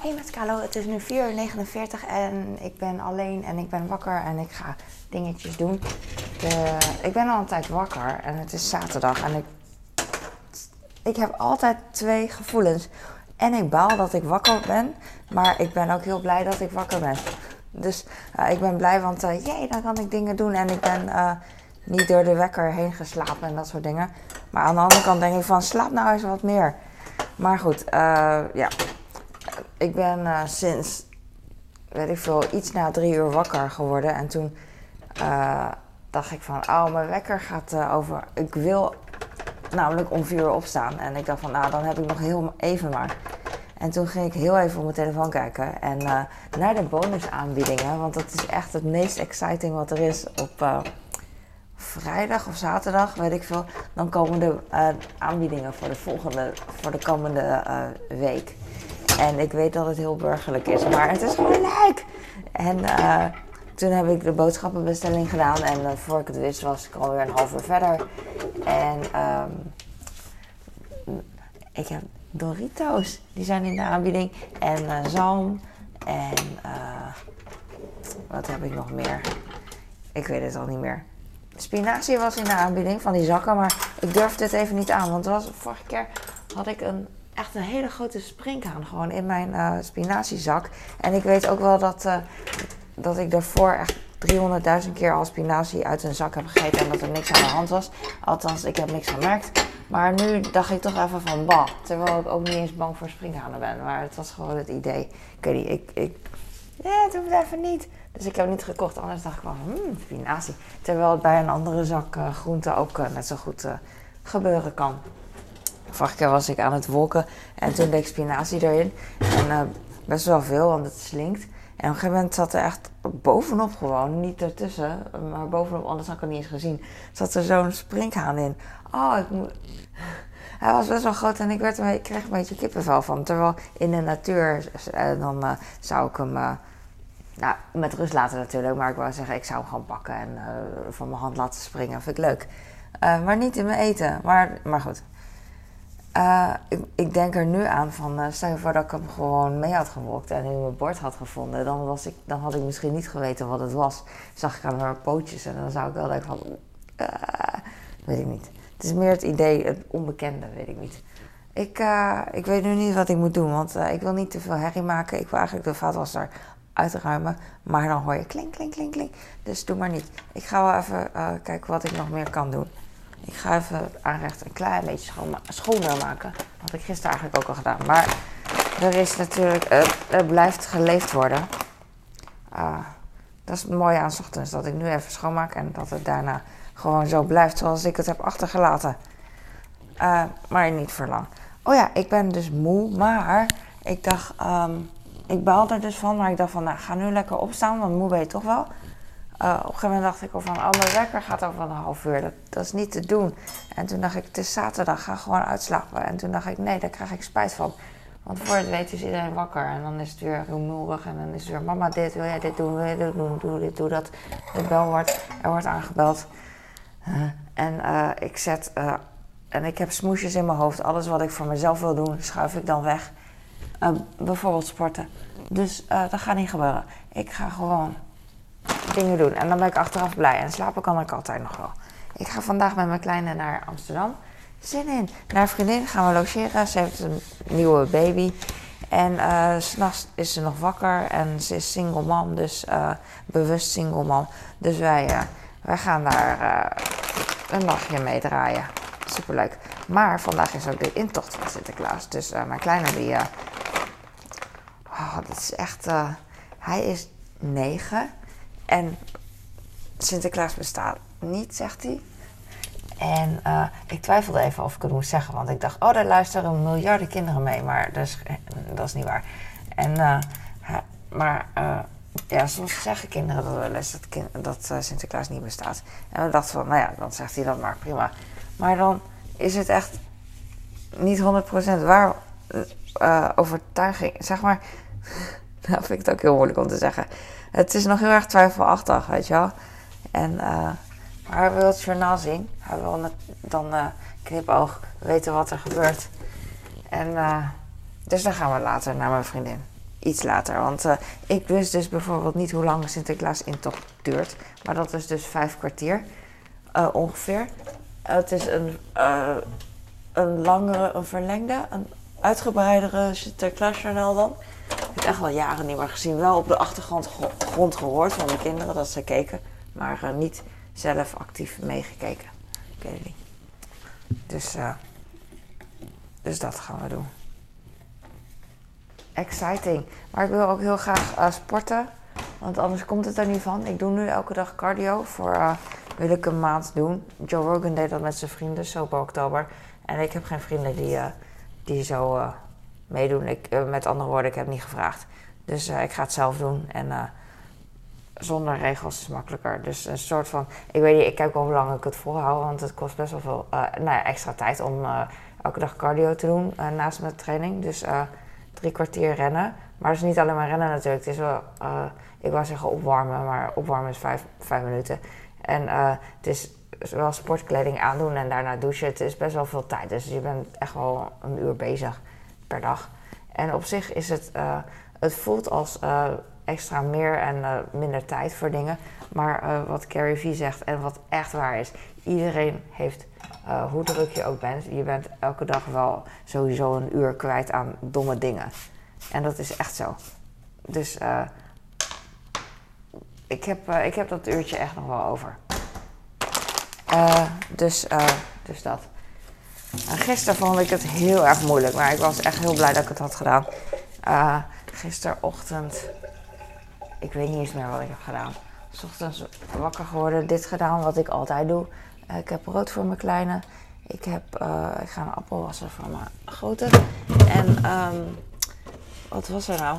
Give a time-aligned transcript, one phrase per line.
[0.00, 3.86] Hey met Carlo, het is nu 4.49 uur en ik ben alleen en ik ben
[3.86, 4.76] wakker en ik ga
[5.08, 5.80] dingetjes doen.
[7.02, 9.44] Ik ben al een tijd wakker en het is zaterdag en ik,
[11.02, 12.88] ik heb altijd twee gevoelens.
[13.36, 14.94] En ik baal dat ik wakker ben,
[15.30, 17.16] maar ik ben ook heel blij dat ik wakker ben.
[17.70, 18.04] Dus
[18.38, 21.06] uh, ik ben blij, want uh, jee, dan kan ik dingen doen en ik ben
[21.06, 21.30] uh,
[21.84, 24.10] niet door de wekker heen geslapen en dat soort dingen.
[24.50, 26.74] Maar aan de andere kant denk ik van, slaap nou eens wat meer.
[27.36, 27.84] Maar goed,
[28.54, 28.68] ja,
[29.78, 31.06] ik ben uh, sinds,
[31.88, 34.14] weet ik veel, iets na drie uur wakker geworden.
[34.14, 34.56] En toen
[35.20, 35.68] uh,
[36.10, 38.24] dacht ik van, oh, mijn wekker gaat uh, over.
[38.34, 38.94] Ik wil
[39.74, 40.98] namelijk om vier uur opstaan.
[40.98, 43.16] En ik dacht van, nou, dan heb ik nog heel even maar.
[43.78, 45.82] En toen ging ik heel even op mijn telefoon kijken.
[45.82, 45.98] En
[46.58, 47.98] naar de bonusaanbiedingen.
[47.98, 50.84] Want dat is echt het meest exciting wat er is op
[51.76, 53.64] vrijdag of zaterdag, weet ik veel.
[53.92, 54.58] Dan komen de
[55.18, 57.62] aanbiedingen voor de volgende, voor de komende
[58.08, 58.54] week.
[59.18, 62.04] En ik weet dat het heel burgerlijk is, maar het is gewoon leuk.
[62.52, 63.24] En uh,
[63.74, 65.62] toen heb ik de boodschappenbestelling gedaan.
[65.62, 68.06] En uh, voor ik het wist was ik alweer een half uur verder.
[68.64, 69.72] En um,
[71.72, 73.20] ik heb Doritos.
[73.32, 74.32] Die zijn in de aanbieding.
[74.58, 75.60] En uh, zalm.
[76.06, 76.34] En
[78.26, 79.20] wat heb ik nog meer?
[80.12, 81.04] Ik weet het al niet meer.
[81.56, 83.56] Spinazie was in de aanbieding van die zakken.
[83.56, 85.10] Maar ik durfde het even niet aan.
[85.10, 86.06] Want vorige keer
[86.54, 90.70] had ik een echt een hele grote springhaan gewoon in mijn uh, spinaziezak.
[91.00, 92.16] En ik weet ook wel dat, uh,
[92.94, 93.96] dat ik daarvoor echt
[94.86, 97.46] 300.000 keer al spinazie uit een zak heb gegeten en dat er niks aan de
[97.48, 97.90] hand was.
[98.24, 99.66] Althans, ik heb niks gemerkt.
[99.86, 101.68] Maar nu dacht ik toch even van bah.
[101.82, 103.82] Terwijl ik ook niet eens bang voor springhanen ben.
[103.82, 105.08] Maar het was gewoon het idee.
[105.38, 106.16] Ik weet niet, ik, ik
[106.82, 107.88] het even niet.
[108.12, 108.98] Dus ik heb niet gekocht.
[108.98, 110.54] Anders dacht ik wel, hmm, spinazie.
[110.82, 113.66] Terwijl het bij een andere zak uh, groente ook net zo goed
[114.22, 114.98] gebeuren kan.
[115.90, 118.92] Vorige keer was ik aan het wolken en toen deed ik spinazie erin.
[119.18, 119.60] En uh,
[120.04, 121.42] best wel veel, want het slinkt.
[121.42, 126.06] En op een gegeven moment zat er echt bovenop gewoon, niet ertussen, maar bovenop, anders
[126.06, 128.56] had ik het niet eens gezien, zat er zo'n springhaan in.
[128.92, 129.18] Oh.
[130.58, 133.24] Hij was best wel groot en ik, werd een, ik kreeg een beetje kippenvel van.
[133.24, 135.50] Terwijl in de natuur, uh, dan uh,
[135.80, 138.76] zou ik hem nou, met rust laten natuurlijk.
[138.76, 140.38] Maar ik wou zeggen, ik zou hem gewoon pakken en
[140.90, 142.02] van mijn hand laten springen.
[142.02, 142.46] Vind ik leuk.
[143.00, 144.20] maar niet in mijn eten.
[144.22, 145.02] Maar, maar goed.
[146.16, 149.08] Uh, ik, ik, denk er nu aan van, uh, stel je voor dat ik hem
[149.08, 151.64] gewoon mee had gewolkt en in mijn bord had gevonden.
[151.64, 154.04] Dan, was ik, dan had ik misschien niet geweten wat het was.
[154.34, 156.40] Zag ik aan mijn pootjes en dan zou ik wel denken van,
[157.00, 157.06] uh,
[158.04, 158.50] weet ik niet.
[158.76, 161.02] Het is meer het idee, het onbekende, weet ik niet.
[161.52, 161.82] Ik,
[162.32, 164.82] ik weet nu niet wat ik moet doen, want ik wil niet te veel herrie
[164.82, 165.20] maken.
[165.20, 166.28] Ik wil eigenlijk de vaatwasser
[166.72, 169.14] uitruimen, maar dan hoor je klink, klink, klink, klink.
[169.42, 170.10] Dus doe maar niet.
[170.32, 171.10] Ik ga wel even
[171.42, 172.66] kijken wat ik nog meer kan doen.
[173.24, 175.12] Ik ga even aanrecht een klein beetje
[175.48, 176.32] schoner maken.
[176.32, 177.86] Dat had ik gisteren eigenlijk ook al gedaan.
[177.86, 178.16] Maar
[178.80, 181.48] er is natuurlijk, uh, blijft geleefd worden.
[182.56, 182.78] Uh,
[183.44, 184.50] dat is het mooie aan ochtends.
[184.50, 186.42] Dat ik nu even schoonmaak en dat het daarna
[186.74, 188.96] gewoon zo blijft zoals ik het heb achtergelaten.
[190.02, 191.26] Uh, maar niet voor lang.
[191.62, 192.96] Oh ja, ik ben dus moe.
[192.96, 193.46] Maar
[193.82, 194.90] ik dacht, um,
[195.26, 196.16] ik baal er dus van.
[196.16, 197.78] Maar ik dacht van, nou ga nu lekker opstaan.
[197.78, 198.66] Want moe ben je toch wel.
[199.42, 201.70] Uh, op een gegeven moment dacht ik al van, oh, mijn wekker gaat over een
[201.70, 202.32] half uur.
[202.48, 203.34] Dat, is niet te doen.
[203.74, 206.06] En toen dacht ik, het is zaterdag, ga gewoon uitslapen.
[206.06, 207.72] En toen dacht ik, nee, daar krijg ik spijt van.
[208.22, 209.64] Want voor het weet is iedereen wakker.
[209.64, 211.06] En dan is het weer rumoerig.
[211.06, 213.60] En dan is het weer, mama dit, wil jij dit doen, wil dit doen, doe
[213.60, 214.10] dit, doe dat.
[214.54, 216.26] De bel wordt, er wordt aangebeld.
[217.08, 217.22] Uh,
[217.54, 218.72] en uh, ik zet,
[219.48, 220.82] en ik heb smoesjes in mijn hoofd.
[220.82, 223.12] Alles wat ik voor mezelf wil doen, schuif ik dan weg.
[224.18, 225.08] bijvoorbeeld sporten.
[225.48, 226.84] Dus dat gaat niet gebeuren.
[227.12, 227.94] Ik ga gewoon
[228.94, 229.34] dingen doen.
[229.34, 230.38] En dan ben ik achteraf blij.
[230.38, 231.70] En slapen kan ik altijd nog wel.
[232.16, 234.16] Ik ga vandaag met mijn kleine naar Amsterdam.
[234.60, 235.08] Zin in.
[235.32, 236.66] Naar een vriendin gaan we logeren.
[236.66, 238.32] Ze heeft een nieuwe baby.
[238.88, 241.06] En uh, s'nachts is ze nog wakker.
[241.06, 242.34] En ze is single mom.
[242.34, 242.90] Dus uh,
[243.26, 244.28] bewust single mom.
[244.58, 245.20] Dus wij, uh,
[245.62, 246.72] wij gaan daar
[247.50, 248.64] een nachtje mee draaien.
[249.06, 249.58] Superleuk.
[249.86, 252.08] Maar vandaag is ook de intocht van Sinterklaas.
[252.08, 253.16] Dus mijn kleine die...
[254.90, 255.86] oh, dat is echt...
[256.58, 257.08] hij is
[257.38, 258.10] negen.
[258.68, 258.98] En
[259.98, 262.00] Sinterklaas bestaat niet, zegt hij.
[262.98, 266.04] En uh, ik twijfelde even of ik het moest zeggen, want ik dacht, oh, daar
[266.04, 268.18] luisteren miljarden kinderen mee, maar dat is,
[268.74, 269.24] dat is niet waar.
[269.74, 270.18] En, uh,
[271.08, 271.78] maar uh,
[272.26, 273.96] ja, soms zeggen kinderen dat wel eens
[274.32, 275.82] dat, dat Sinterklaas niet bestaat.
[276.08, 278.10] En we dachten van, nou ja, dan zegt hij dat maar, prima.
[278.56, 279.00] Maar dan
[279.36, 279.98] is het echt
[280.96, 281.22] niet 100%
[281.82, 282.14] waar
[283.34, 284.60] overtuiging, zeg maar.
[285.70, 287.06] nou vind ik ook heel moeilijk om te zeggen
[287.50, 289.50] het is nog heel erg twijfelachtig, weet je wel.
[290.10, 290.70] En, uh,
[291.28, 292.48] maar hij wil het journaal zien.
[292.58, 293.10] Hij wil
[293.40, 293.86] dan uh,
[294.22, 296.08] knipoog weten wat er gebeurt.
[296.88, 297.48] En uh,
[298.04, 299.64] dus dan gaan we later naar mijn vriendin.
[299.98, 300.60] iets later.
[300.60, 300.84] Want
[301.26, 304.36] ik wist dus bijvoorbeeld niet hoe lang Sinterklaas intocht duurt.
[304.64, 306.02] Maar dat is dus vijf kwartier
[306.92, 307.46] ongeveer.
[308.02, 308.78] het is een,
[310.12, 311.86] een langere, een verlengde, een
[312.20, 314.36] uitgebreidere Sinterklaasjournaal dan.
[314.94, 316.16] Heb echt al jaren niet meer gezien.
[316.16, 319.40] Wel op de achtergrond grond gehoord van de kinderen dat ze keken.
[319.72, 320.42] Maar niet
[320.72, 322.28] zelf actief meegekeken.
[322.78, 323.16] Ik weet niet.
[324.26, 324.56] Dus,
[326.22, 327.06] dus dat gaan we doen
[329.18, 329.84] exciting.
[330.10, 331.88] Maar ik wil ook heel graag uh, sporten.
[332.38, 333.66] Want anders komt het er niet van.
[333.66, 335.02] Ik doe nu elke dag cardio.
[335.02, 335.50] Voor uh,
[335.96, 337.04] wil ik een maand doen.
[337.26, 339.46] Joe Rogan deed dat met zijn vrienden, bij oktober.
[339.84, 341.06] En ik heb geen vrienden die, uh,
[341.64, 342.32] die zo
[342.88, 343.26] meedoen.
[343.26, 345.06] Ik, met andere woorden, ik heb niet gevraagd.
[345.44, 346.68] Dus ik ga het zelf doen.
[346.72, 347.12] En
[348.14, 349.62] zonder regels is makkelijker.
[349.62, 350.46] Dus een soort van.
[350.72, 352.44] Ik weet niet, ik kijk wel hoe lang ik het volhoud.
[352.44, 354.86] Want het kost best wel veel nou ja, extra tijd om
[355.42, 357.62] elke dag cardio te doen naast mijn training.
[357.62, 357.84] Dus
[358.52, 359.54] drie kwartier rennen.
[359.78, 361.04] Maar het is niet alleen maar rennen natuurlijk.
[361.04, 361.42] Het is wel,
[362.20, 365.00] ik wou zeggen opwarmen, maar opwarmen is vijf, vijf minuten.
[365.40, 365.62] En
[366.16, 366.50] het is
[366.90, 368.86] wel sportkleding aandoen en daarna douchen.
[368.86, 369.88] Het is best wel veel tijd.
[369.88, 372.00] Dus je bent echt wel een uur bezig
[372.48, 372.90] per dag.
[373.32, 374.58] En op zich is het, uh,
[375.00, 375.78] het voelt als
[376.44, 378.78] extra meer en minder tijd voor dingen.
[379.12, 381.72] Maar wat Carrie V zegt en wat echt waar is,
[382.02, 383.06] iedereen heeft
[383.70, 387.74] hoe druk je ook bent, je bent elke dag wel sowieso een uur kwijt aan
[387.80, 388.50] domme dingen.
[389.12, 389.94] En dat is echt zo.
[390.66, 390.98] Dus
[393.26, 395.36] ik, heb, ik heb dat uurtje echt nog wel over.
[397.48, 397.86] dus,
[398.42, 398.80] dus dat.
[399.86, 402.88] Gisteren vond ik het heel erg moeilijk, maar ik was echt heel blij dat ik
[402.88, 403.46] het had gedaan.
[404.64, 405.90] gisterochtend,
[407.00, 408.32] ik weet niet eens meer wat ik heb gedaan.
[408.70, 409.24] S ochtends
[409.58, 411.66] wakker geworden, dit gedaan wat ik altijd doe.
[412.06, 413.40] Eh, ik heb brood voor mijn kleine.
[413.86, 416.68] Ik, heb, uh, ik ga een appel wassen voor mijn grote.
[417.28, 418.18] En um,
[419.08, 419.78] wat was er nou?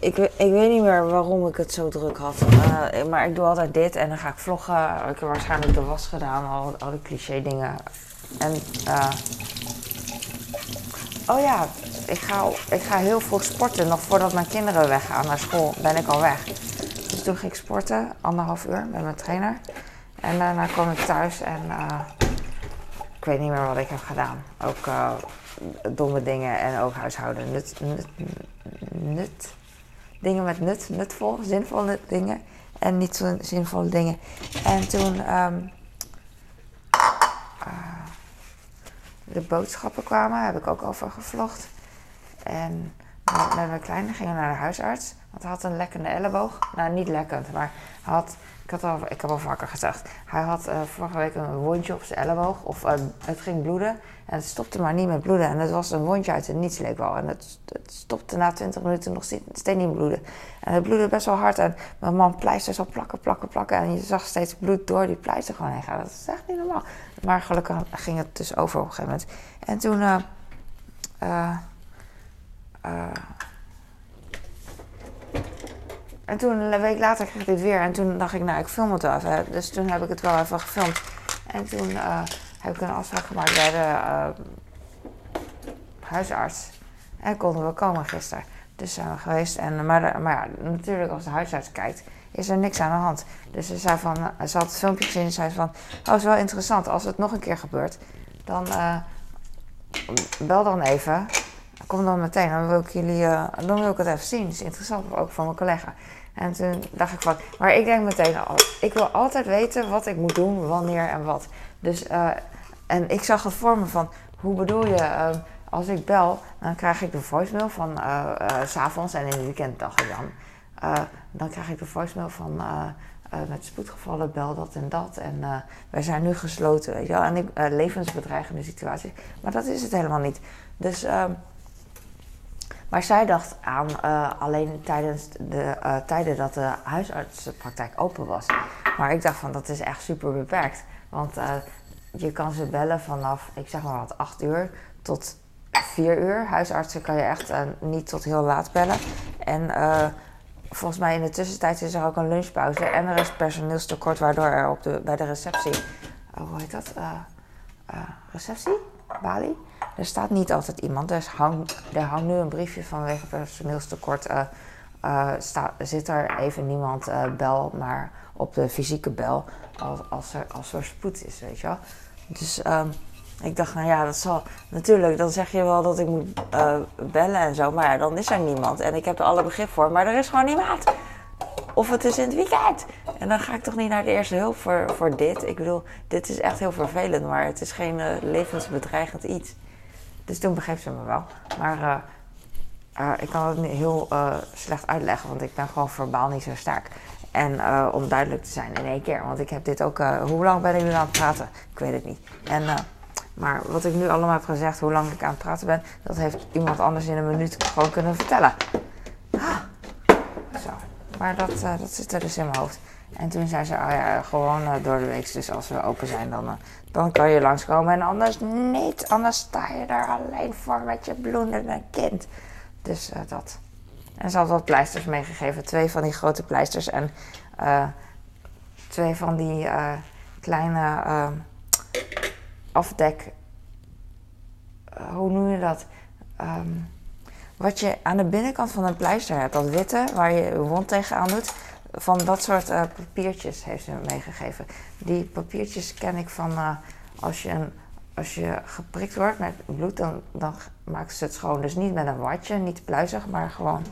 [0.00, 2.34] Ik, ik weet niet meer waarom ik het zo druk had.
[2.42, 4.96] Uh, maar ik doe altijd dit en dan ga ik vloggen.
[4.96, 7.74] Ik heb waarschijnlijk de was gedaan, al, al die cliché dingen.
[8.38, 8.54] En
[8.88, 9.10] uh,
[11.26, 11.66] oh ja,
[12.06, 13.88] ik ga, ik ga heel vroeg sporten.
[13.88, 16.44] Nog voordat mijn kinderen weggaan naar school, ben ik al weg.
[17.10, 19.60] Dus toen ging ik sporten, anderhalf uur met mijn trainer.
[20.20, 22.00] En daarna kwam ik thuis en uh,
[23.16, 24.42] ik weet niet meer wat ik heb gedaan.
[24.64, 24.88] Ook
[25.90, 27.50] domme dingen en ook huishouden.
[27.50, 28.06] Nut, nut,
[28.90, 29.54] nut.
[30.20, 32.42] Dingen met nut, nutvol, zinvolle dingen.
[32.78, 34.16] En niet zo zinvolle dingen.
[34.64, 35.70] En toen um,
[37.66, 38.06] uh,
[39.24, 41.68] de boodschappen kwamen, heb ik ook over gevlogd.
[42.42, 42.92] En
[43.56, 45.14] met mijn kleine gingen we naar de huisarts.
[45.30, 46.58] Want hij had een lekkende elleboog.
[46.76, 47.70] Nou, niet lekkend, maar
[48.02, 48.36] hij had
[48.66, 50.08] ik, had al, ik heb al vaker gezegd.
[50.24, 52.62] Hij had uh, vorige week een wondje op zijn elleboog.
[52.62, 52.92] Of uh,
[53.24, 53.88] het ging bloeden.
[54.26, 55.48] En het stopte maar niet met bloeden.
[55.48, 57.16] En het was een wondje uit het niets, leek wel.
[57.16, 60.22] En het, het stopte na 20 minuten nog steeds niet bloeden.
[60.60, 61.58] En het bloedde best wel hard.
[61.58, 63.76] En mijn man pleisters al plakken, plakken, plakken.
[63.76, 65.98] En je zag steeds bloed door die pleister gewoon heen gaan.
[65.98, 66.82] Dat is echt niet normaal.
[67.24, 69.30] Maar gelukkig ging het dus over op een gegeven moment.
[69.66, 70.00] En toen...
[71.22, 71.56] Uh,
[76.26, 77.80] en toen, een week later, kreeg ik dit weer.
[77.80, 79.44] En toen dacht ik, nou, ik film het wel even.
[79.50, 81.02] Dus toen heb ik het wel even gefilmd.
[81.46, 82.22] En toen uh,
[82.60, 84.28] heb ik een afspraak gemaakt bij de uh,
[86.00, 86.70] huisarts.
[87.20, 88.44] En konden we komen gisteren.
[88.76, 89.56] Dus zijn we geweest.
[89.56, 93.24] En, maar, maar ja, natuurlijk, als de huisarts kijkt, is er niks aan de hand.
[93.50, 94.16] Dus ze zei van,
[94.46, 95.70] ze had het filmpje gezien en zei van,
[96.08, 96.88] oh, is wel interessant.
[96.88, 97.98] Als het nog een keer gebeurt,
[98.44, 98.66] dan
[100.38, 101.26] bel dan even.
[101.86, 103.26] Kom dan meteen, dan wil ik jullie,
[103.66, 104.42] dan wil ik het even zien.
[104.42, 105.94] Dat is interessant, ook voor mijn collega.
[106.36, 110.06] En toen dacht ik van, maar ik denk meteen al, ik wil altijd weten wat
[110.06, 111.46] ik moet doen, wanneer en wat.
[111.80, 112.30] Dus, uh,
[112.86, 115.28] en ik zag het voor me van, hoe bedoel je, uh,
[115.70, 118.32] als ik bel, dan krijg ik de voicemail van, uh,
[118.64, 120.30] s'avonds en in het weekend dacht ik dan.
[121.30, 122.60] dan krijg ik de voicemail van,
[123.48, 125.16] met spoedgevallen, bel dat en dat.
[125.16, 127.22] En wij zijn nu gesloten, weet je wel.
[127.22, 129.10] En ik, levensbedreigende situaties.
[129.42, 130.40] Maar dat is het helemaal niet.
[130.76, 131.06] Dus...
[132.88, 138.46] Maar zij dacht aan uh, alleen tijdens de uh, tijden dat de huisartsenpraktijk open was.
[138.98, 140.84] Maar ik dacht van dat is echt super beperkt.
[141.08, 141.50] Want uh,
[142.10, 144.70] je kan ze bellen vanaf, ik zeg maar wat, 8 uur
[145.02, 145.36] tot
[145.70, 146.46] 4 uur.
[146.46, 148.98] Huisartsen kan je echt niet tot heel laat bellen.
[149.38, 149.70] En
[150.70, 152.84] volgens mij in de tussentijd is er ook een lunchpauze.
[152.84, 155.72] En er is personeelstekort waardoor er op de, bij de receptie,
[156.34, 156.92] hoe heet dat?
[158.32, 158.76] receptie?
[159.22, 159.56] Bali?
[159.96, 161.10] Er staat niet altijd iemand.
[161.10, 161.82] Er, hangt,
[162.22, 164.30] nu een briefje vanwege personeelstekort.
[164.30, 164.40] Uh,
[165.04, 165.32] uh,
[165.78, 169.44] zit er even niemand uh, bel, maar op de fysieke bel
[169.78, 171.78] als, als, er, als er spoed is, weet je wel.
[172.26, 172.92] Dus, um,
[173.42, 174.42] ik dacht, nou ja, dat zal.
[174.68, 177.70] Natuurlijk, dan zeg je wel dat ik moet eh, bellen en zo.
[177.70, 178.80] Maar dan is er niemand.
[178.80, 179.90] En ik heb er alle begrip voor.
[179.90, 180.84] Maar er is gewoon niemand.
[181.74, 182.86] Of het is in het weekend.
[183.18, 185.42] En dan ga ik toch niet naar de eerste hulp voor, voor dit.
[185.42, 187.26] Ik bedoel, dit is echt heel vervelend.
[187.26, 189.54] Maar het is geen levensbedreigend iets.
[190.26, 191.24] Dus toen begreep ze me wel.
[191.58, 192.02] Maar
[193.00, 194.08] uh, ik kan het niet heel
[194.54, 195.28] slecht uitleggen.
[195.28, 196.88] Want ik ben gewoon verbaal niet zo sterk.
[197.30, 197.52] En
[197.92, 199.22] om duidelijk te zijn in één keer.
[199.26, 199.98] Want ik heb dit ook...
[199.98, 201.48] hoe lang ben ik nu aan het praten?
[201.72, 202.18] Ik weet het niet.
[202.44, 202.64] En
[203.36, 206.16] maar wat ik nu allemaal heb gezegd, hoe lang ik aan het praten ben, dat
[206.16, 208.54] heeft iemand anders in een minuut gewoon kunnen vertellen.
[209.30, 209.56] Ah,
[210.64, 210.70] zo.
[211.18, 212.78] Maar dat, dat zit er dus in mijn hoofd.
[213.18, 216.06] En toen zei ze, oh ja, gewoon uh, door de week, dus als we open
[216.06, 216.52] zijn, dan, uh,
[216.90, 217.92] dan kan je langskomen.
[217.92, 222.26] En anders niet, anders sta je daar alleen voor met je bloedende kind.
[222.82, 223.58] Dus dat.
[224.16, 225.64] En ze had wat pleisters meegegeven.
[225.64, 227.10] Twee van die grote pleisters en
[228.88, 229.68] twee van die
[230.40, 231.02] kleine
[232.72, 233.32] afdek.
[235.12, 235.86] Hoe noem je dat?
[236.40, 236.88] Um,
[237.56, 240.88] wat je aan de binnenkant van een pleister hebt, dat witte waar je je wond
[240.88, 241.54] tegenaan doet.
[241.92, 244.66] Van dat soort uh, papiertjes heeft ze me meegegeven.
[244.98, 246.76] Die papiertjes ken ik van uh,
[247.20, 247.72] als, je een,
[248.14, 251.60] als je geprikt wordt met bloed, dan, dan maken ze het schoon.
[251.60, 253.84] Dus niet met een watje, niet pluizig, maar gewoon.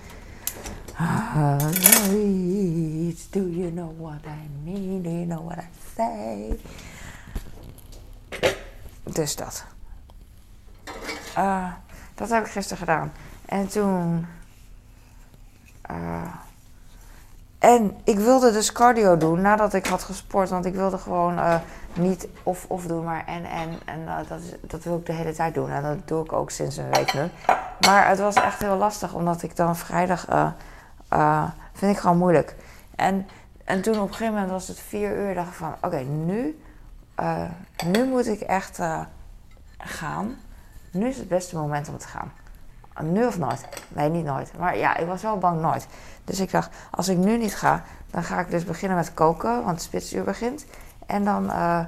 [3.31, 5.03] Do you know what I mean?
[5.03, 6.59] Do you know what I say?
[9.03, 9.65] Dus dat.
[11.39, 11.73] Uh,
[12.15, 13.13] dat heb ik gisteren gedaan.
[13.45, 14.27] En toen.
[17.65, 20.49] En ik wilde dus cardio doen nadat ik had gesport.
[20.49, 21.55] Want ik wilde gewoon uh,
[21.95, 23.69] niet of-of doen, maar en en.
[23.85, 25.71] En dat, dat wil ik de hele tijd doen.
[25.71, 27.29] En dat doe ik ook sinds een week nu.
[27.87, 30.27] Maar het was echt heel lastig, omdat ik dan vrijdag.
[31.73, 32.57] vind ik gewoon moeilijk.
[32.97, 33.29] En,
[33.65, 35.35] en toen op een gegeven moment was het vier uur.
[35.35, 36.59] dacht ik van: oké, nu
[37.87, 38.81] nu moet ik echt
[39.79, 40.37] gaan.
[40.91, 42.33] Nu is het beste moment om te gaan.
[43.03, 43.69] Nu of nooit?
[43.89, 44.53] Nee, niet nooit.
[44.59, 45.87] Maar ja, ik was wel bang nooit.
[46.25, 49.65] Dus ik dacht, als ik nu niet ga, dan ga ik dus beginnen met koken,
[49.65, 50.65] want het spitsuur begint.
[51.07, 51.81] En dan uh,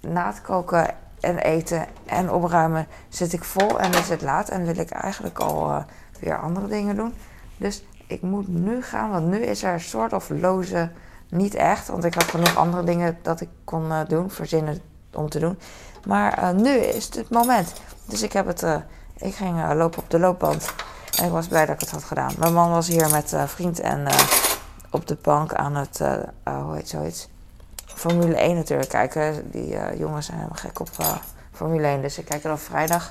[0.00, 4.64] na het koken en eten en opruimen zit ik vol en is het laat en
[4.64, 5.84] wil ik eigenlijk al
[6.20, 7.14] weer andere dingen doen.
[7.56, 10.90] Dus ik moet nu gaan, want nu is er een soort of loze
[11.28, 14.78] niet echt, want ik had genoeg andere dingen dat ik kon uh, doen, verzinnen
[15.12, 15.58] om te doen.
[16.06, 17.72] Maar nu is het het moment.
[18.04, 18.66] Dus ik heb het,
[19.20, 20.72] ik ging lopen op de loopband.
[21.18, 22.32] En ik was blij dat ik het had gedaan.
[22.38, 24.06] Mijn man was hier met vriend en
[24.90, 25.98] op de bank aan het,
[26.44, 27.28] hoe heet zoiets?
[27.86, 29.50] Formule 1 natuurlijk kijken.
[29.50, 30.88] Die jongens zijn helemaal gek op
[31.52, 32.02] Formule 1.
[32.02, 33.08] Dus ik kijk er op vrijdag.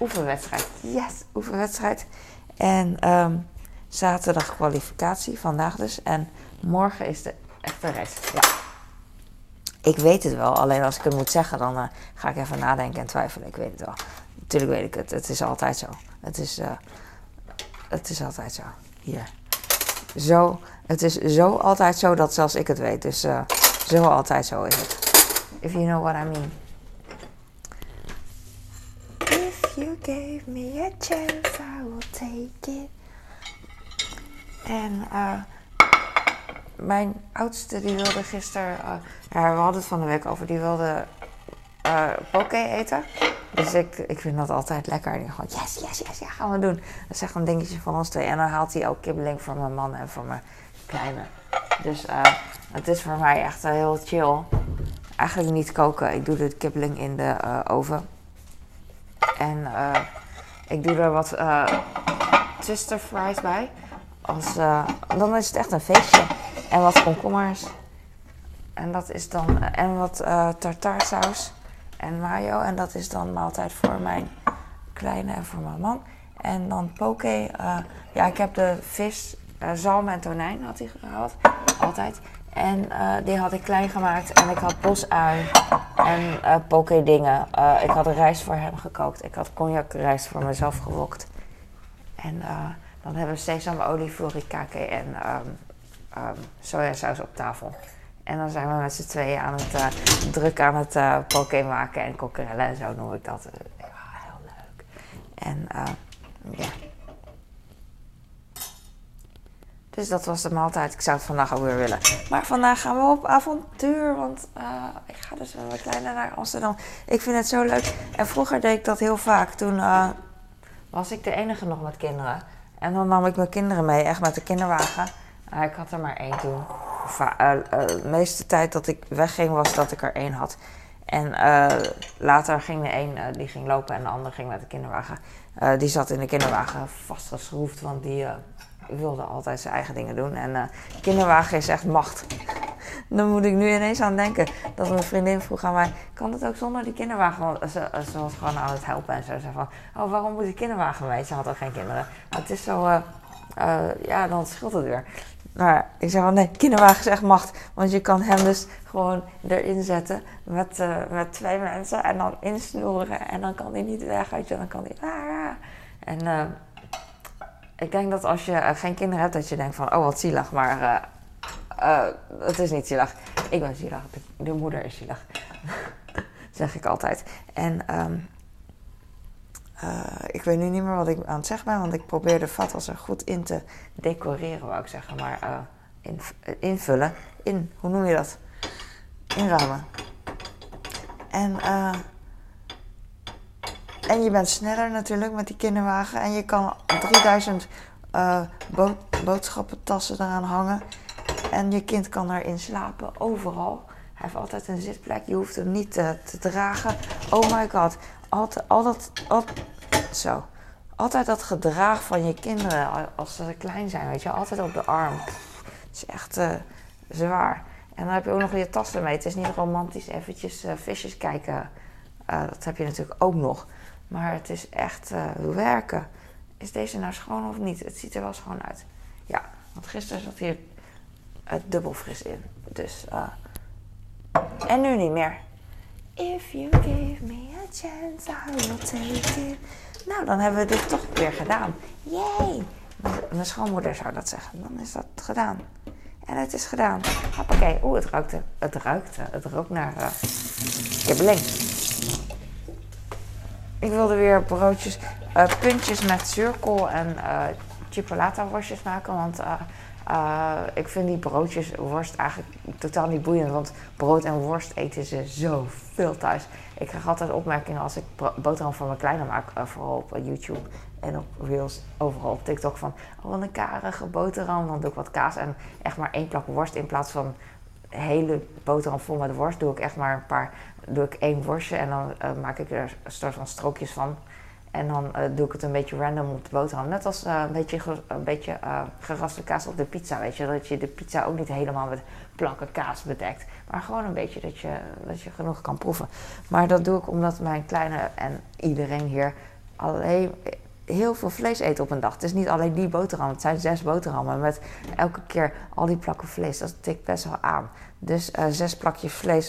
[0.00, 0.66] Oefenwedstrijd.
[0.80, 2.06] Yes, oefenwedstrijd.
[2.56, 3.46] En um,
[3.88, 6.02] Zaterdag kwalificatie, vandaag dus.
[6.02, 6.28] En
[6.60, 8.18] morgen is de echte race.
[8.34, 8.57] Ja.
[9.88, 12.58] Ik weet het wel, alleen als ik het moet zeggen, dan uh, ga ik even
[12.58, 13.48] nadenken en twijfelen.
[13.48, 13.94] Ik weet het wel.
[14.34, 15.10] Natuurlijk weet ik het.
[15.10, 15.86] Het is altijd zo.
[16.20, 16.70] Het is, uh,
[17.88, 18.62] het is altijd zo.
[19.00, 19.30] Hier.
[20.16, 20.60] Zo.
[20.86, 23.02] Het is zo altijd zo dat zelfs ik het weet.
[23.02, 23.40] Dus uh,
[23.86, 24.98] zo altijd zo is het.
[25.60, 26.52] If you know what I mean.
[29.18, 32.88] If you gave me a chance, I will take it.
[34.64, 35.32] En uh,
[36.78, 38.76] mijn oudste die wilde gisteren,
[39.30, 41.04] ja, we hadden het van de week over, die wilde
[41.86, 43.04] uh, poke eten.
[43.50, 45.12] Dus ik, ik vind dat altijd lekker.
[45.12, 46.74] En ik gewoon, yes, yes, yes, ja, gaan we doen.
[46.74, 48.26] Dat is echt een dingetje van ons twee.
[48.26, 50.42] En dan haalt hij ook kibbeling voor mijn man en voor mijn
[50.86, 51.20] kleine.
[51.82, 52.04] Dus
[52.72, 54.38] het is voor mij echt heel chill.
[55.16, 56.14] Eigenlijk niet koken.
[56.14, 58.08] Ik doe de kibbeling in de oven.
[59.38, 59.68] En
[60.68, 61.36] ik doe er wat
[62.60, 63.70] twister fries bij.
[64.20, 64.54] Als,
[65.16, 66.22] dan is het echt een feestje.
[66.70, 67.66] En wat komkommers.
[68.74, 69.62] En dat is dan.
[69.62, 71.52] En wat uh, tartaarsaus
[71.96, 72.60] en mayo.
[72.60, 74.28] En dat is dan maaltijd voor mijn
[74.92, 76.02] kleine en voor mijn man.
[76.40, 77.50] En dan poke.
[77.60, 77.78] Uh,
[78.12, 79.36] ja, ik heb de vis,
[79.74, 81.34] zalm en tonijn had hij gehad.
[81.80, 82.20] Altijd.
[82.52, 82.88] En
[83.24, 84.32] die had ik klein gemaakt.
[84.32, 85.44] En ik had bosui
[86.42, 87.46] en poke dingen.
[87.82, 89.24] ik had rijst voor hem gekookt.
[89.24, 91.26] Ik had cognac rijst voor mezelf gewokt.
[92.14, 92.42] En
[93.02, 95.58] dan hebben we sesamolie, furikake en um,
[96.16, 97.74] um, sojasaus op tafel.
[98.24, 99.86] En dan zijn we met z'n tweeën aan het uh,
[100.32, 103.46] druk aan het uh, poké maken en kokkerellen en zo noem ik dat.
[103.46, 103.86] Uh, ja,
[104.24, 104.84] heel leuk.
[105.34, 105.66] En
[106.50, 106.66] ja.
[109.90, 110.92] Dus dat was de maaltijd.
[110.92, 111.98] Ik zou het vandaag ook weer willen.
[112.30, 114.16] Maar vandaag gaan we op avontuur.
[114.16, 114.48] Want
[115.06, 116.76] ik ga dus met mijn kleine naar Amsterdam.
[117.06, 117.94] Ik vind het zo leuk.
[118.16, 119.50] En vroeger deed ik dat heel vaak.
[119.50, 119.80] Toen
[120.90, 122.42] was ik de enige nog met kinderen.
[122.78, 125.08] En dan nam ik mijn kinderen mee, echt met de kinderwagen.
[125.54, 126.64] Uh, ik had er maar één toen.
[127.70, 130.56] de meeste tijd dat ik wegging was dat ik er één had.
[131.04, 131.30] En
[132.18, 135.18] later ging de een die ging lopen en de ander ging met de kinderwagen.
[135.78, 138.26] die zat in de kinderwagen vastgeschroefd, want die
[138.88, 140.34] wilde altijd zijn eigen dingen doen.
[140.34, 142.26] En kinderwagen is echt macht.
[143.08, 146.44] Dan moet ik nu ineens aan denken dat mijn vriendin vroeg aan mij: kan het
[146.44, 147.70] ook zonder die kinderwagen?
[147.70, 151.08] Ze, was gewoon aan het helpen en ze zei van: oh, waarom moet die kinderwagen
[151.08, 151.24] mee?
[151.24, 152.06] Ze had ook geen kinderen.
[152.30, 153.02] Maar het is zo,
[153.60, 155.04] uh, ja, dan scheelt het weer.
[155.52, 157.70] Maar ik zei van nee, kinderwagen is echt macht.
[157.74, 162.36] Want je kan hem dus gewoon erin zetten met, uh, met twee mensen en dan
[162.40, 163.28] insnoeren.
[163.28, 164.56] En dan kan hij niet weg, weet je.
[164.56, 165.10] Dan kan hij.
[165.10, 165.50] Ah,
[165.98, 166.56] en
[167.76, 170.52] ik denk dat als je geen kinderen hebt, dat je denkt van oh wat zielig.
[170.52, 171.08] Maar
[172.38, 173.14] het is niet zielig.
[173.50, 174.02] Ik ben zielig.
[174.36, 175.26] De, moeder is zielig.
[176.50, 177.24] zeg ik altijd.
[177.52, 178.28] En um,
[179.84, 182.38] uh, ik weet nu niet meer wat ik aan het zeggen ben, want ik probeer
[182.38, 183.62] de vatas er goed in te
[183.94, 185.16] decoreren, wou ik zeggen.
[185.16, 185.58] Maar uh,
[186.00, 186.20] in,
[186.58, 187.14] invullen.
[187.42, 188.38] In, hoe noem je dat?
[189.36, 189.84] Inruimen.
[191.30, 191.94] En, uh,
[194.08, 196.20] en je bent sneller natuurlijk met die kinderwagen.
[196.20, 197.68] En je kan 3000
[198.66, 200.82] bood, boodschappentassen eraan hangen.
[201.50, 203.82] En je kind kan erin slapen, overal.
[203.86, 206.96] Hij heeft altijd een zitplek, je hoeft hem niet te dragen.
[207.30, 207.96] Oh my god,
[208.28, 209.66] altijd, altijd, altijd,
[210.12, 210.44] zo.
[210.96, 214.84] Altijd dat gedrag van je kinderen als ze klein zijn, weet je, altijd op de
[214.84, 215.14] arm.
[215.16, 216.54] Het is echt uh,
[217.08, 217.64] zwaar.
[217.94, 219.14] En dan heb je ook nog je tassen mee.
[219.14, 221.70] Het is niet romantisch eventjes uh, visjes kijken.
[222.30, 223.66] Uh, dat heb je natuurlijk ook nog.
[224.08, 226.08] Maar het is echt werken.
[226.56, 227.84] Is deze nou schoon of niet?
[227.84, 228.84] Het ziet er wel schoon uit.
[229.26, 229.42] Ja,
[229.72, 230.56] want gisteren zat hier
[231.44, 232.44] het dubbel fris in.
[232.68, 233.04] Dus,
[234.66, 235.36] en nu niet meer.
[236.14, 239.56] If you give me chance, I will.
[240.06, 241.74] Nou, dan hebben we dit toch weer gedaan.
[242.02, 242.64] Yay!
[243.32, 244.62] Mijn schoonmoeder zou dat zeggen.
[244.62, 245.60] Dan is dat gedaan.
[246.26, 247.00] En het is gedaan.
[247.36, 247.78] Hoppakee.
[247.82, 248.42] Oeh, het ruikte.
[248.58, 249.22] Het ruikte.
[249.30, 250.06] Het rook naar uh,
[251.04, 251.38] kibbeling.
[253.78, 254.98] Ik wilde weer broodjes,
[255.36, 257.42] uh, puntjes met zuurkool en uh,
[257.90, 259.14] chipolata worstjes maken.
[259.14, 259.40] Want
[260.74, 263.50] ik vind die broodjes, worst eigenlijk totaal niet boeiend.
[263.50, 266.46] Want brood en worst eten ze zoveel thuis.
[266.78, 268.04] Ik krijg altijd opmerkingen als ik
[268.36, 269.50] boterham voor mijn kleine maak.
[269.58, 270.68] Uh, vooral op uh, YouTube
[271.00, 272.76] en op Reels, overal op TikTok.
[272.76, 274.66] Van, oh wat een karige boterham.
[274.66, 276.74] Dan doe ik wat kaas en echt maar één plak worst.
[276.74, 277.34] In plaats van
[277.88, 280.52] hele boterham vol met worst, doe ik echt maar een paar...
[280.88, 284.16] Doe ik één worstje en dan maak ik er een soort van strookjes van.
[284.78, 286.88] En dan uh, doe ik het een beetje random op de boterham.
[286.88, 290.46] Net als uh, een beetje, een beetje uh, geraste kaas op de pizza, weet je.
[290.46, 292.00] Dat je de pizza ook niet helemaal met
[292.36, 293.44] plakken kaas bedekt.
[293.70, 296.08] Maar gewoon een beetje dat je, dat je genoeg kan proeven.
[296.48, 299.34] Maar dat doe ik omdat mijn kleine en iedereen hier
[299.76, 300.34] alleen
[300.84, 302.12] heel veel vlees eet op een dag.
[302.12, 303.28] Het is niet alleen die boterham.
[303.28, 304.60] Het zijn zes boterhammen met
[304.96, 306.58] elke keer al die plakken vlees.
[306.58, 307.70] Dat tikt best wel aan.
[307.98, 309.48] Dus zes plakjes vlees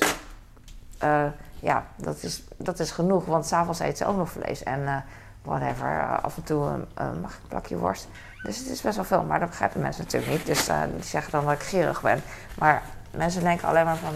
[1.61, 3.25] ja, dat is, dat is genoeg.
[3.25, 4.63] Want s'avonds eet ze ook nog vlees.
[4.63, 5.03] En
[5.49, 8.07] whatever, uh, af en toe een, een plakje worst.
[8.43, 9.23] Dus het is best wel veel.
[9.23, 10.45] Maar dat begrijpen mensen natuurlijk niet.
[10.45, 12.21] Dus uh, die zeggen dan dat ik gierig ben.
[12.57, 12.81] Maar
[13.11, 14.13] mensen denken alleen maar van...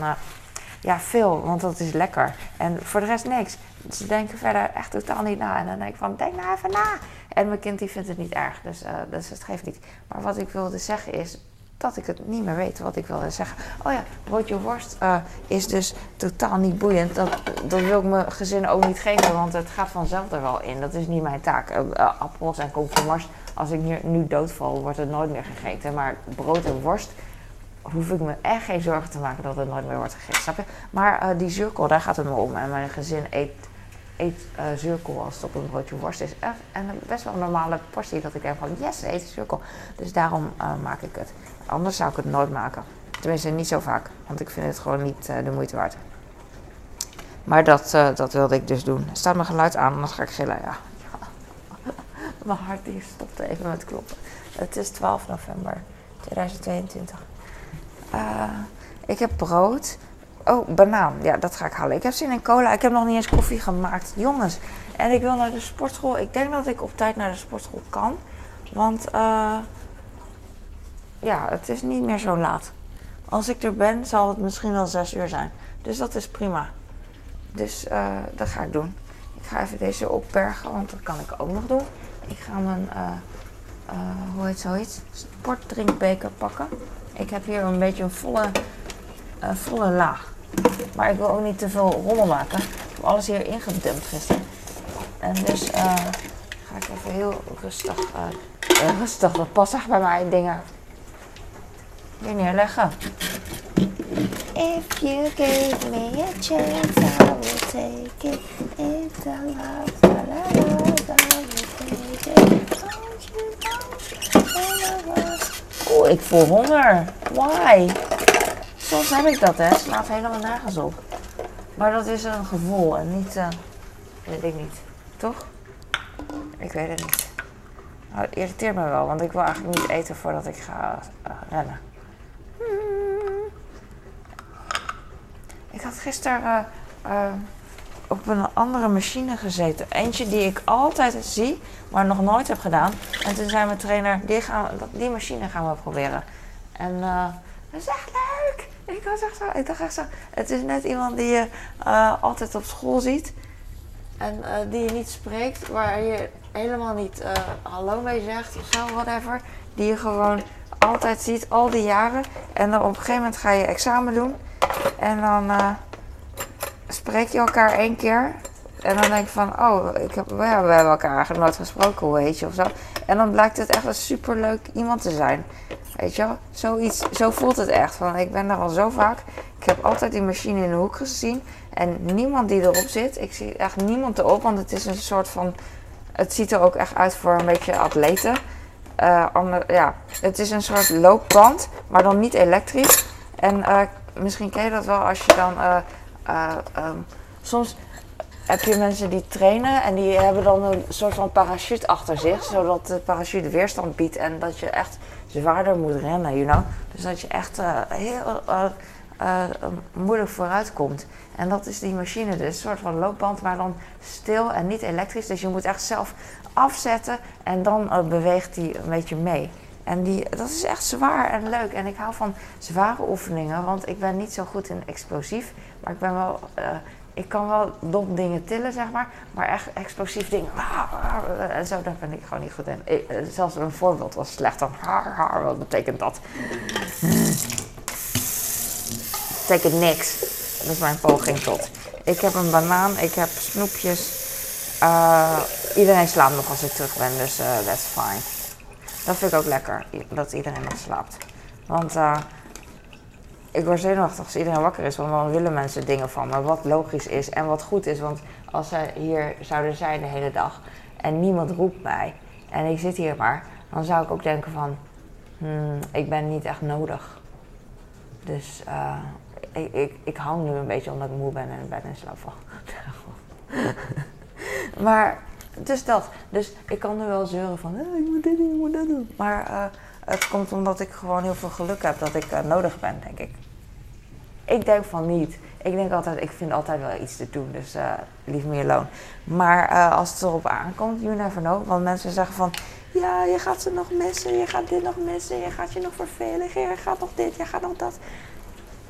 [0.80, 2.36] ja, veel, want dat is lekker.
[2.58, 3.58] En voor de rest niks.
[3.91, 5.58] Ze denken verder echt totaal niet na.
[5.58, 6.98] En dan denk ik van, denk nou even na.
[7.30, 8.62] En mijn kind die vindt het niet erg.
[8.63, 9.80] Dus, dus het geeft niet.
[10.08, 11.38] Maar wat ik wilde zeggen is
[11.77, 13.57] dat ik het niet meer weet wat ik wilde zeggen.
[13.83, 15.15] Oh ja, broodje worst uh,
[15.47, 17.15] is dus totaal niet boeiend.
[17.15, 20.62] Dat, dat wil ik mijn gezin ook niet geven, want het gaat vanzelf er wel
[20.62, 20.79] in.
[20.79, 21.69] Dat is niet mijn taak.
[21.71, 25.93] Uh, uh, appels en komkommers, als ik nu, nu doodval, wordt het nooit meer gegeten.
[25.93, 27.12] Maar brood en worst
[27.81, 30.41] hoef ik me echt geen zorgen te maken dat het nooit meer wordt gegeten.
[30.41, 30.63] Snap je?
[30.89, 32.55] Maar die zuurkool, daar gaat het me om.
[32.55, 33.51] En mijn gezin eet
[34.15, 34.45] eet
[35.17, 36.36] als het op een broodje worst is.
[36.71, 39.62] En best wel een normale portie dat ik denk van yes, eet zuurkool.
[39.95, 41.33] Dus daarom maak ik het.
[41.65, 42.84] Anders zou ik het nooit maken.
[43.19, 44.10] Tenminste, niet zo vaak.
[44.28, 45.95] Want ik vind het gewoon niet uh, de moeite waard.
[47.43, 49.10] Maar dat, dat wilde ik dus doen.
[49.12, 50.60] Staat mijn geluid aan, anders ga ik gillen.
[50.63, 50.76] Ja.
[52.45, 54.15] mijn hart die stopt even met kloppen.
[54.58, 55.82] Het is 12 november
[56.21, 57.19] 2022.
[59.06, 59.97] ik heb brood
[60.45, 61.13] Oh, banaan.
[61.21, 61.95] Ja, dat ga ik halen.
[61.97, 62.73] Ik heb zin in cola.
[62.73, 64.13] Ik heb nog niet eens koffie gemaakt.
[64.15, 64.58] Jongens,
[64.95, 66.17] en ik wil naar de sportschool.
[66.17, 68.17] Ik denk dat ik op tijd naar de sportschool kan.
[68.71, 69.06] Want
[71.23, 72.71] ja, het is niet meer zo laat.
[73.29, 75.51] Als ik er ben, zal het misschien wel 6 uur zijn.
[75.81, 76.69] Dus dat is prima.
[77.51, 78.95] Dus uh, dat ga ik doen.
[79.33, 81.81] Ik ga even deze opbergen, want dat kan ik ook nog doen.
[82.27, 83.12] Ik ga mijn, uh,
[84.36, 84.99] hoe heet zoiets?
[85.12, 86.67] Sportdrinkbeker pakken.
[87.13, 88.45] Ik heb hier een beetje een volle,
[89.53, 90.33] volle laag.
[90.95, 92.57] Maar ik wil ook niet te veel rommel maken.
[92.57, 94.43] Ik heb alles hier ingedumpt gisteren.
[95.19, 95.95] En dus uh,
[96.65, 100.62] ga ik even heel rustig, uh, rustig, dat past echt bij mij dingen.
[102.23, 102.91] Hier neerleggen.
[104.53, 108.39] If you gave me a chance, I would take it.
[109.25, 111.23] Love, love, I
[111.77, 112.69] take it.
[112.81, 113.51] Don't you
[115.05, 115.99] know?
[115.99, 117.13] Oeh, ik voel honger.
[117.33, 117.89] Why?
[118.77, 119.75] Soms heb ik dat, hè.
[119.75, 120.93] Slaat helemaal nergens op.
[121.75, 123.47] Maar dat is een gevoel en niet, uh,
[124.25, 124.75] weet ik niet.
[125.17, 125.47] Toch?
[126.57, 127.29] Ik weet het niet.
[128.12, 131.33] Nou, het irriteert me wel, want ik wil eigenlijk niet eten voordat ik ga uh,
[131.49, 131.79] rennen.
[135.84, 136.67] Had gisteren
[137.06, 137.26] uh,
[138.08, 139.86] op een andere machine gezeten.
[139.89, 142.91] Eentje die ik altijd zie, maar nog nooit heb gedaan.
[143.26, 144.43] En toen zei mijn trainer, die,
[144.91, 146.24] die machine gaan we proberen.
[146.72, 147.26] En uh,
[147.72, 148.67] dat is echt leuk.
[148.98, 150.02] Ik, was echt zo, ik dacht echt zo,
[150.34, 151.48] het is net iemand die je
[152.22, 153.34] altijd op school ziet.
[154.17, 157.24] En die je niet spreekt, waar je helemaal niet
[157.62, 159.41] hallo mee zegt of zo, whatever.
[159.74, 160.41] Die je gewoon
[160.78, 162.24] altijd ziet, al die jaren.
[162.54, 164.36] En dan op een gegeven moment ga je examen doen.
[165.00, 165.69] En dan uh,
[166.88, 168.32] spreek je elkaar één keer.
[168.82, 172.19] En dan denk je van, oh, ik heb, we hebben elkaar eigenlijk nooit gesproken, hoe
[172.19, 172.63] heet je of zo.
[173.06, 175.46] En dan blijkt het echt een superleuk iemand te zijn.
[175.96, 176.38] Weet je wel?
[176.52, 177.96] Zoiets, zo voelt het echt.
[177.96, 179.17] Van, ik ben er al zo vaak.
[179.60, 181.43] Ik heb altijd die machine in de hoek gezien.
[181.74, 183.22] En niemand die erop zit.
[183.22, 185.56] Ik zie echt niemand erop, want het is een soort van...
[186.12, 188.36] Het ziet er ook echt uit voor een beetje atleten.
[189.34, 193.06] Ander, ja, het is een soort loopband, maar dan niet elektrisch.
[193.36, 193.82] En uh,
[194.19, 195.54] misschien ken je dat wel als je dan...
[196.30, 197.06] Uh, um,
[197.41, 197.76] soms
[198.45, 202.43] heb je mensen die trainen en die hebben dan een soort van parachute achter zich.
[202.43, 204.97] Zodat de parachute weerstand biedt en dat je echt
[205.28, 206.63] zwaarder moet rennen, you know.
[206.91, 208.41] Dus dat je echt heel
[209.21, 209.43] uh,
[209.93, 211.06] moeilijk vooruit komt.
[211.36, 212.47] En dat is die machine dus.
[212.47, 215.28] Een soort van loopband, maar dan stil en niet elektrisch.
[215.28, 216.13] Dus je moet echt zelf
[216.54, 219.49] afzetten en dan beweegt die een beetje mee.
[219.84, 221.74] En die, dat is echt zwaar en leuk.
[221.74, 225.54] En ik hou van zware oefeningen, want ik ben niet zo goed in explosief.
[225.80, 226.39] Maar ik ben wel...
[226.60, 226.65] Uh,
[227.15, 229.08] ik kan wel dom dingen tillen, zeg maar.
[229.32, 230.52] Maar echt explosief dingen.
[231.50, 232.82] En zo, daar ben ik gewoon niet goed in.
[232.84, 234.72] Ik, zelfs een voorbeeld was slecht dan.
[235.43, 236.19] Wat betekent dat?
[239.48, 240.19] betekent niks.
[240.60, 241.69] Dat is mijn poging tot.
[242.04, 244.22] Ik heb een banaan, ik heb snoepjes.
[244.84, 245.39] Uh,
[245.76, 248.42] iedereen slaapt nog als ik terug ben, dus uh, that's fine.
[249.05, 251.17] Dat vind ik ook lekker, dat iedereen nog slaapt.
[251.67, 252.17] Want uh,
[253.51, 256.41] ik word zenuwachtig als iedereen wakker is, want dan willen mensen dingen van me.
[256.41, 260.31] Wat logisch is en wat goed is, want als ze hier zouden zijn de hele
[260.31, 260.61] dag
[260.97, 262.13] en niemand roept mij
[262.49, 264.77] en ik zit hier maar, dan zou ik ook denken van,
[265.37, 267.21] hmm, ik ben niet echt nodig.
[268.23, 268.97] Dus uh,
[269.51, 272.17] ik, ik, ik hang nu een beetje omdat ik moe ben en ben in slaap
[272.17, 272.33] val.
[274.85, 275.19] maar,
[275.57, 276.09] dus dat.
[276.29, 278.87] Dus ik kan nu wel zeuren van, eh, ik moet dit doen, ik moet dat
[278.87, 279.09] doen.
[279.15, 279.65] Maar uh,
[280.05, 283.19] het komt omdat ik gewoon heel veel geluk heb dat ik uh, nodig ben, denk
[283.19, 283.35] ik.
[284.45, 285.37] Ik denk van niet.
[285.61, 287.91] Ik denk altijd, ik vind altijd wel iets te doen, dus uh,
[288.23, 288.85] leave me alone.
[289.23, 291.67] Maar als het erop aankomt, you never know.
[291.67, 292.51] Want mensen zeggen van,
[292.91, 295.93] ja, je gaat ze nog missen, je gaat dit nog missen, je gaat je nog
[295.95, 297.97] vervelen, je gaat nog dit, je gaat nog dat.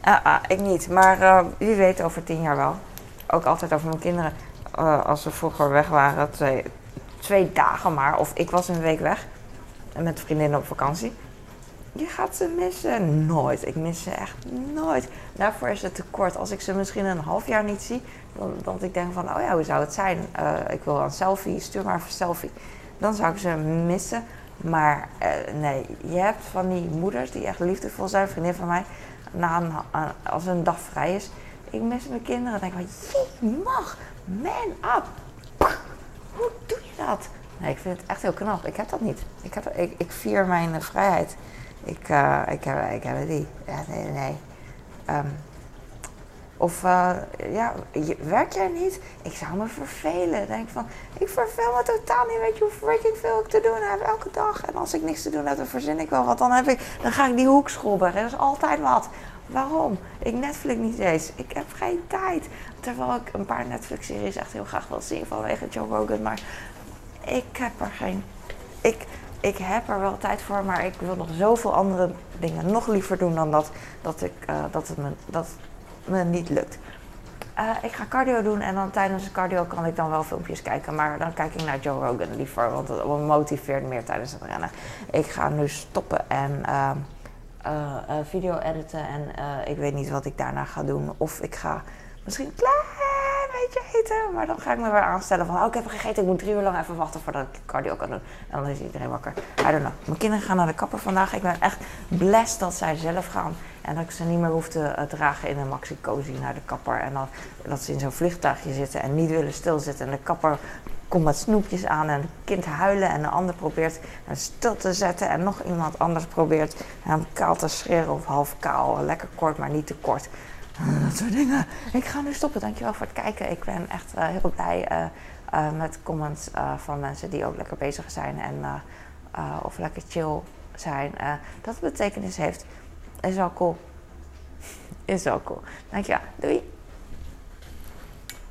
[0.02, 0.90] Ah, ah, ik niet.
[0.90, 2.76] Maar wie weet over tien jaar wel.
[3.28, 4.34] Ook altijd over mijn kinderen.
[4.80, 6.30] Uh, als ze vroeger weg waren,
[7.20, 8.18] twee, dagen maar.
[8.18, 9.26] Of ik was een week weg.
[9.98, 11.14] Met vriendinnen op vakantie.
[11.92, 13.26] Je gaat ze missen.
[13.26, 13.68] Nooit.
[13.68, 14.36] Ik mis ze echt
[14.74, 15.10] nooit.
[15.34, 16.38] Daarvoor is het te kort.
[16.38, 18.02] Als ik ze misschien een half jaar niet zie,
[18.38, 20.28] dan, dan ik denk van, oh ja, hoe zou het zijn?
[20.40, 22.52] Uh, ik wil een selfie, stuur maar een selfie.
[22.98, 23.50] Dan zou ik ze
[23.86, 24.24] missen.
[24.58, 25.08] Maar
[25.60, 28.84] nee, je hebt van die moeders die echt liefdevol zijn, vriendin van mij
[29.32, 29.72] na een,
[30.24, 31.30] als een dag vrij is.
[31.70, 32.60] Ik mis mijn kinderen.
[32.60, 35.06] Dan denk ik van, je mag, man up.
[36.36, 37.28] Hoe doe je dat?
[37.58, 38.66] Nee, ik vind het echt heel knap.
[38.66, 39.20] Ik heb dat niet.
[39.42, 41.36] Ik, heb, ik, ik vier mijn vrijheid.
[41.84, 43.48] Ik, uh, ik, heb, ik heb niet.
[43.68, 44.38] Ja, nee, nee.
[45.10, 45.38] Um,
[46.58, 47.12] of uh,
[47.52, 47.74] ja,
[48.20, 49.00] werk jij niet?
[49.22, 50.48] Ik zou me vervelen.
[50.48, 50.88] Denk van,
[51.20, 52.40] ik verveel me totaal niet.
[52.40, 54.66] Weet je hoe freaking veel ik te doen heb elke dag.
[54.66, 56.38] En als ik niks te doen heb, dan verzin ik wel wat.
[56.38, 58.16] Dan, heb ik, dan ga ik die hoek schrobben.
[58.16, 59.10] Er is altijd wat.
[59.46, 59.98] Waarom?
[60.20, 61.32] Ik Netflix niet eens.
[61.36, 62.48] Ik heb geen tijd.
[62.80, 66.22] Terwijl ik een paar Netflix-series echt heel graag wil zien vanwege Joe Rogan.
[66.22, 66.42] Maar
[67.26, 68.24] ik heb er geen.
[68.82, 69.06] Ik,
[69.40, 73.18] ik heb er wel tijd voor, maar ik wil nog zoveel andere dingen nog liever
[73.18, 75.10] doen dan dat, dat, ik, uh, dat het me.
[75.26, 75.48] Dat,
[76.06, 76.78] me niet lukt.
[77.60, 80.62] Uh, ik ga cardio doen en dan tijdens de cardio kan ik dan wel filmpjes
[80.62, 80.96] kijken.
[80.96, 84.70] Maar dan kijk ik naar Joe Rogan liever, want het motiveert meer tijdens het rennen.
[85.12, 86.92] Ik ga nu stoppen en uh,
[87.66, 89.08] uh, video editen.
[89.08, 89.22] En
[89.68, 91.14] ik weet niet wat ik daarna ga doen.
[91.18, 91.82] Of ik ga
[92.24, 92.82] misschien een klein
[93.54, 94.34] eitje eten.
[94.34, 96.24] Maar dan ga ik me weer aanstellen van, oh, ik heb gegeten.
[96.24, 98.22] Ik moet drie uur lang even wachten voordat ik cardio kan doen.
[98.50, 99.34] En dan is iedereen wakker.
[99.60, 99.92] I don't know.
[100.06, 101.34] Mijn kinderen gaan naar de kapper vandaag.
[101.34, 103.56] Ik ben echt blessed dat zij zelf gaan.
[103.82, 106.62] En dat ik ze niet meer hoef te dragen in een maxi cozy naar de
[106.66, 107.00] kapper.
[107.00, 107.14] En
[107.62, 110.06] dat ze in zo'n vliegtuigje zitten en niet willen stilzitten.
[110.06, 110.58] En de kapper
[111.08, 113.10] komt met snoepjes aan en het kind huilen.
[113.10, 115.30] En de ander probeert hem stil te zetten.
[115.30, 119.04] En nog iemand anders probeert hem kaal te scheren of half kaal.
[119.04, 120.30] Lekker kort, maar niet te kort.
[120.82, 121.66] Uh, dat soort dingen.
[121.94, 122.62] Ik ga nu stoppen.
[122.62, 123.52] Dankjewel voor het kijken.
[123.52, 128.12] Ik ben echt uh, heel blij uh, met comments van mensen die ook lekker bezig
[128.12, 128.40] zijn.
[128.40, 128.82] En,
[129.62, 130.40] of lekker chill
[130.76, 131.14] zijn.
[131.62, 132.66] dat betekenis heeft.
[133.22, 133.78] Is wel cool.
[135.06, 135.62] Is wel cool.
[135.90, 136.22] Dankjewel.
[136.36, 136.73] Doei.